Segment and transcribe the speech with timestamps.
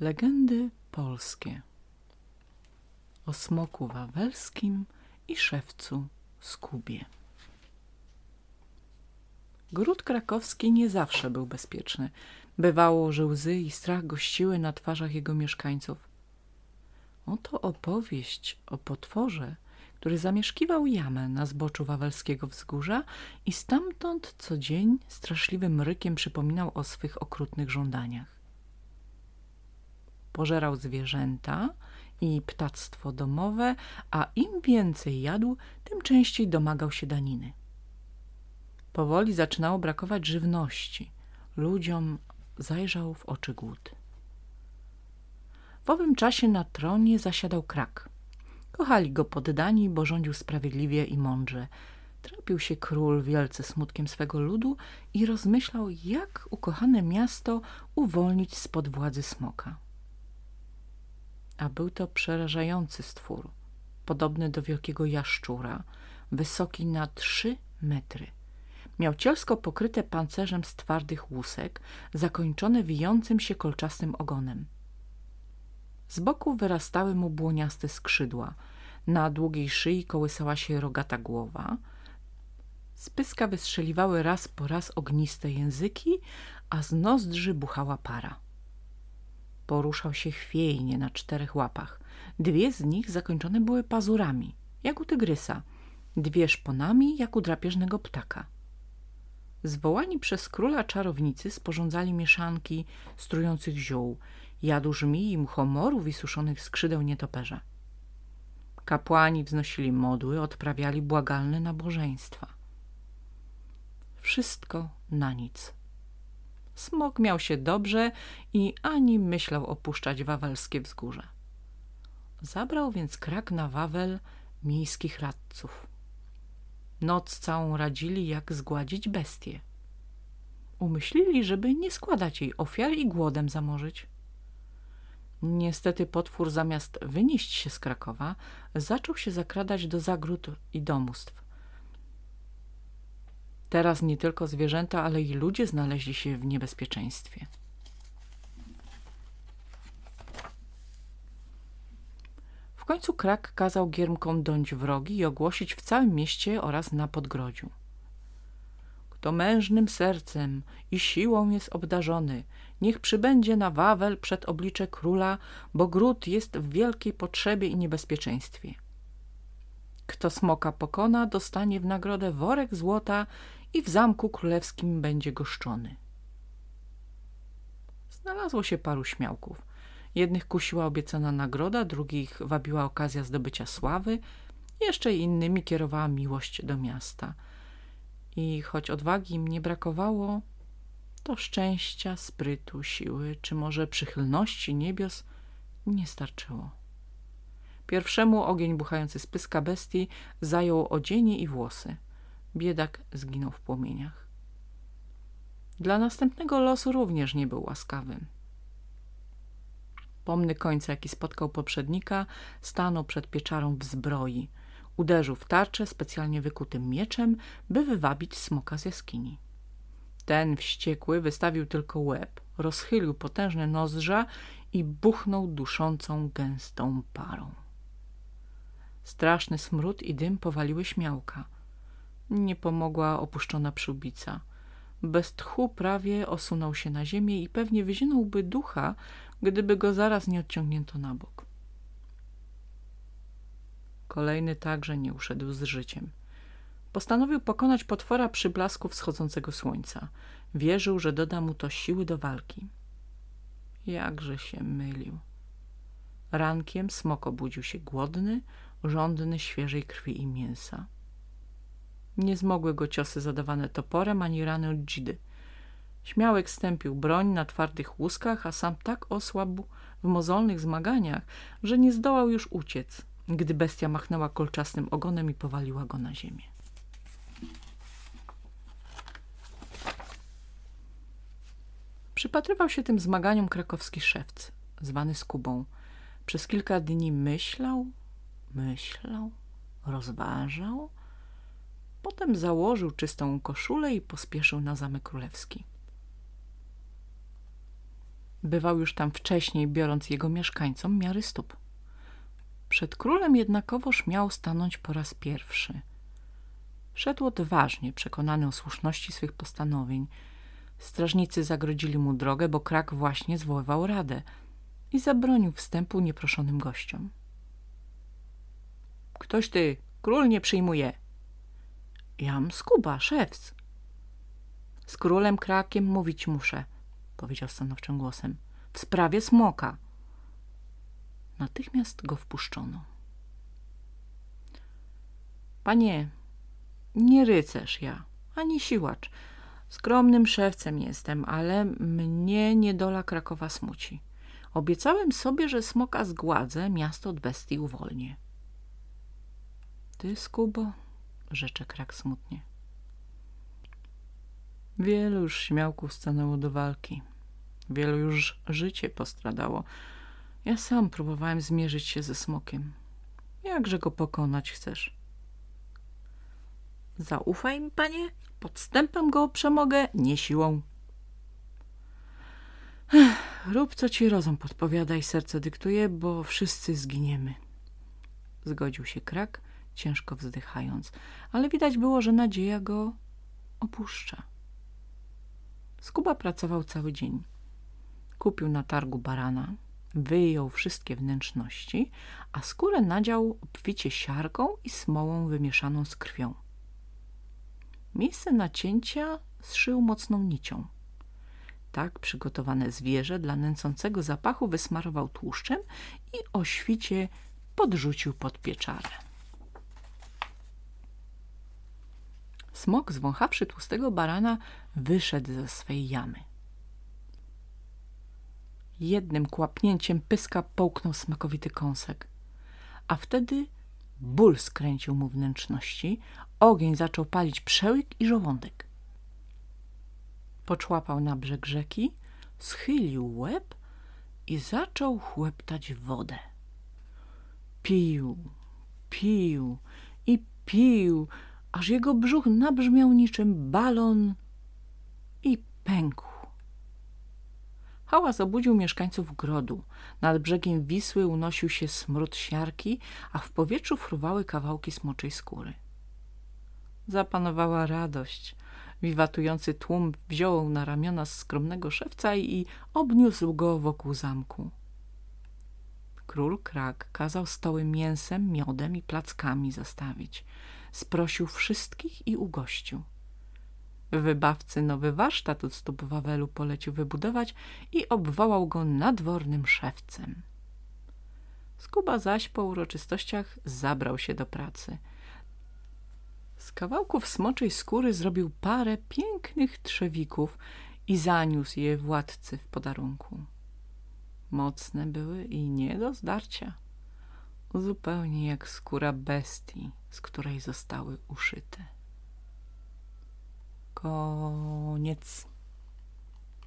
[0.00, 1.62] Legendy polskie
[3.26, 4.84] o smoku wawelskim
[5.28, 6.06] i szewcu
[6.40, 7.04] Skubie.
[9.72, 12.10] Gród krakowski nie zawsze był bezpieczny.
[12.58, 15.98] Bywało, że łzy i strach gościły na twarzach jego mieszkańców.
[17.26, 19.56] Oto opowieść o potworze,
[19.94, 23.04] który zamieszkiwał jamę na zboczu wawelskiego wzgórza
[23.46, 28.35] i stamtąd co dzień straszliwym rykiem przypominał o swych okrutnych żądaniach
[30.36, 31.68] pożerał zwierzęta
[32.20, 33.74] i ptactwo domowe,
[34.10, 37.52] a im więcej jadł, tym częściej domagał się daniny.
[38.92, 41.10] Powoli zaczynało brakować żywności.
[41.56, 42.18] Ludziom
[42.58, 43.90] zajrzał w oczy głód.
[45.84, 48.08] W owym czasie na tronie zasiadał krak.
[48.72, 51.68] Kochali go poddani, bo rządził sprawiedliwie i mądrze.
[52.22, 54.76] Trapił się król wielce smutkiem swego ludu
[55.14, 57.60] i rozmyślał, jak ukochane miasto
[57.94, 59.85] uwolnić spod władzy smoka
[61.58, 63.50] a był to przerażający stwór,
[64.06, 65.82] podobny do wielkiego jaszczura,
[66.32, 68.26] wysoki na trzy metry.
[68.98, 71.80] Miał cielsko pokryte pancerzem z twardych łusek,
[72.14, 74.66] zakończone wijącym się kolczastym ogonem.
[76.08, 78.54] Z boku wyrastały mu błoniaste skrzydła,
[79.06, 81.76] na długiej szyi kołysała się rogata głowa,
[82.94, 86.18] z pyska wystrzeliwały raz po raz ogniste języki,
[86.70, 88.36] a z nozdrzy buchała para.
[89.66, 92.00] Poruszał się chwiejnie na czterech łapach.
[92.38, 95.62] Dwie z nich zakończone były pazurami, jak u tygrysa,
[96.16, 98.46] dwie szponami, jak u drapieżnego ptaka.
[99.64, 102.84] Zwołani przez króla czarownicy sporządzali mieszanki
[103.16, 104.18] strujących ziół,
[104.62, 107.60] jadu żmii i muchomorów i suszonych skrzydeł nietoperza.
[108.84, 112.46] Kapłani wznosili modły, odprawiali błagalne nabożeństwa.
[114.20, 115.74] Wszystko na nic.
[116.76, 118.12] Smok miał się dobrze
[118.52, 121.22] i ani myślał opuszczać wawelskie wzgórze.
[122.42, 124.18] Zabrał więc krak na Wawel
[124.62, 125.86] miejskich radców.
[127.00, 129.60] Noc całą radzili, jak zgładzić bestię.
[130.78, 134.06] Umyślili, żeby nie składać jej ofiar i głodem zamorzyć.
[135.42, 138.36] Niestety potwór zamiast wynieść się z Krakowa,
[138.74, 141.45] zaczął się zakradać do zagród i domostw.
[143.68, 147.46] Teraz nie tylko zwierzęta, ale i ludzie znaleźli się w niebezpieczeństwie.
[152.76, 157.70] W końcu krak kazał giermkom dąć wrogi i ogłosić w całym mieście oraz na podgrodziu.
[159.10, 162.44] Kto mężnym sercem i siłą jest obdarzony,
[162.80, 165.38] niech przybędzie na Wawel przed oblicze króla,
[165.74, 168.74] bo gród jest w wielkiej potrzebie i niebezpieczeństwie.
[170.06, 173.26] Kto smoka pokona, dostanie w nagrodę worek złota
[173.74, 175.96] i w zamku królewskim będzie goszczony.
[178.10, 179.62] Znalazło się paru śmiałków.
[180.14, 184.18] Jednych kusiła obiecana nagroda, drugich wabiła okazja zdobycia sławy,
[184.80, 187.34] jeszcze innymi kierowała miłość do miasta.
[188.36, 190.40] I choć odwagi im nie brakowało,
[191.22, 195.24] to szczęścia, sprytu, siły, czy może przychylności niebios
[195.86, 196.70] nie starczyło.
[197.86, 200.08] Pierwszemu ogień buchający z pyska bestii
[200.40, 201.96] zajął odzienie i włosy.
[202.56, 204.26] Biedak zginął w płomieniach.
[205.80, 208.26] Dla następnego losu również nie był łaskawym.
[210.24, 212.26] Pomny końca, jaki spotkał poprzednika,
[212.62, 214.48] stanął przed pieczarą w zbroi.
[214.96, 217.36] Uderzył w tarczę specjalnie wykutym mieczem,
[217.70, 219.38] by wywabić smoka z jaskini.
[220.24, 224.26] Ten wściekły wystawił tylko łeb, rozchylił potężne nozdrza
[224.72, 227.65] i buchnął duszącą, gęstą parą.
[229.06, 231.44] Straszny smród i dym powaliły śmiałka–
[232.30, 234.40] nie pomogła opuszczona przyłbica.
[235.02, 238.94] Bez tchu prawie osunął się na ziemię i pewnie wyzionąłby ducha,
[239.42, 241.46] gdyby go zaraz nie odciągnięto na bok.
[244.08, 246.10] Kolejny także nie uszedł z życiem.
[246.92, 250.08] Postanowił pokonać potwora przy blasku wschodzącego słońca.
[250.54, 252.66] Wierzył, że doda mu to siły do walki.
[253.86, 255.18] Jakże się mylił.
[256.32, 258.40] Rankiem smok obudził się głodny,
[258.88, 260.86] żądny świeżej krwi i mięsa.
[262.16, 265.18] Nie zmogły go ciosy zadawane toporem ani rany od dzidy.
[266.04, 269.66] Śmiałek stępił broń na twardych łuskach, a sam tak osłabł
[270.02, 271.22] w mozolnych zmaganiach,
[271.62, 276.44] że nie zdołał już uciec, gdy bestia machnęła kolczastym ogonem i powaliła go na ziemię.
[282.14, 285.64] Przypatrywał się tym zmaganiom krakowski szewc, zwany Skubą.
[286.26, 287.86] Przez kilka dni myślał,
[288.56, 289.30] myślał,
[289.86, 290.90] rozważał,
[292.06, 295.64] Potem założył czystą koszulę i pospieszył na zamek królewski.
[298.42, 301.56] Bywał już tam wcześniej, biorąc jego mieszkańcom miary stóp.
[302.68, 305.80] Przed królem jednakowoż miał stanąć po raz pierwszy.
[306.94, 310.06] Szedł odważnie, przekonany o słuszności swych postanowień.
[310.78, 314.22] Strażnicy zagrodzili mu drogę, bo krak właśnie zwoływał radę
[314.92, 317.10] i zabronił wstępu nieproszonym gościom.–
[319.18, 320.92] Ktoś ty, król nie przyjmuje.–
[322.18, 323.54] Jam skuba, szewc.–
[324.86, 326.64] Z królem krakiem mówić muszę–
[327.16, 328.36] powiedział stanowczym głosem.
[328.72, 329.76] W sprawie smoka.
[331.38, 332.84] Natychmiast go wpuszczono.
[335.64, 336.08] Panie,
[336.94, 338.04] nie rycerz ja,
[338.34, 339.10] ani siłacz.
[339.68, 344.00] Skromnym szewcem jestem, ale mnie niedola Krakowa smuci.
[344.54, 348.16] Obiecałem sobie, że smoka zgładzę, miasto od bestii uwolnię.
[349.98, 350.72] Ty, Skubo,
[351.30, 352.40] rzecze Krak smutnie.
[354.78, 357.02] Wielu już śmiałków stanęło do walki.
[357.70, 359.64] Wielu już życie postradało.
[360.44, 362.72] Ja sam próbowałem zmierzyć się ze smokiem.
[363.44, 364.96] Jakże go pokonać chcesz?
[366.98, 368.08] Zaufaj mi, panie.
[368.40, 370.60] Podstępem go przemogę, nie siłą.
[372.94, 373.16] Ech,
[373.46, 377.34] rób, co ci rozum podpowiada i serce dyktuje, bo wszyscy zginiemy.
[378.44, 379.40] Zgodził się krak,
[379.76, 380.92] ciężko wzdychając,
[381.32, 382.92] ale widać było, że nadzieja go
[383.60, 384.22] opuszcza.
[385.80, 387.22] Skuba pracował cały dzień.
[388.18, 389.54] Kupił na targu barana,
[389.94, 391.90] wyjął wszystkie wnętrzności,
[392.32, 396.34] a skórę nadział obficie siarką i smołą wymieszaną z krwią.
[397.94, 400.66] Miejsce nacięcia zszył mocną nicią.
[401.72, 405.58] Tak przygotowane zwierzę dla nęcącego zapachu wysmarował tłuszczem
[406.12, 407.08] i o świcie
[407.56, 409.05] podrzucił pod pieczarę.
[412.66, 414.38] Smok, zwąchawszy tłustego barana,
[414.76, 416.18] wyszedł ze swej jamy.
[418.80, 422.08] Jednym kłapnięciem pyska połknął smakowity kąsek,
[422.88, 423.46] a wtedy
[424.00, 426.00] ból skręcił mu wnętrzności,
[426.40, 428.66] ogień zaczął palić przełyk i żołądek.
[430.46, 431.94] Poczłapał na brzeg rzeki,
[432.38, 433.54] schylił łeb
[434.26, 436.18] i zaczął chłeptać wodę.
[437.62, 438.16] Pił,
[438.90, 439.58] pił
[440.06, 441.08] i pił,
[441.56, 444.14] aż jego brzuch nabrzmiał niczym balon
[445.22, 446.06] i pękł.
[447.86, 449.62] Hałas obudził mieszkańców grodu.
[450.00, 452.78] Nad brzegiem Wisły unosił się smród siarki,
[453.12, 455.52] a w powietrzu fruwały kawałki smoczej skóry.
[456.88, 458.36] Zapanowała radość.
[458.82, 464.50] Wiwatujący tłum wziął na ramiona skromnego szewca i obniósł go wokół zamku.
[466.06, 470.24] Król Krak kazał stoły mięsem, miodem i plackami zastawić.
[470.76, 472.82] Sprosił wszystkich i ugościł.
[473.90, 477.34] Wybawcy nowy warsztat od stóp Wawelu polecił wybudować
[477.72, 480.22] i obwołał go nadwornym szewcem.
[481.58, 484.78] Skuba zaś po uroczystościach zabrał się do pracy.
[486.38, 490.38] Z kawałków smoczej skóry zrobił parę pięknych trzewików
[490.88, 493.24] i zaniósł je władcy w podarunku.
[494.30, 496.54] Mocne były i nie do zdarcia.
[497.54, 501.64] Zupełnie jak skóra bestii, z której zostały uszyte.
[503.74, 505.26] Koniec.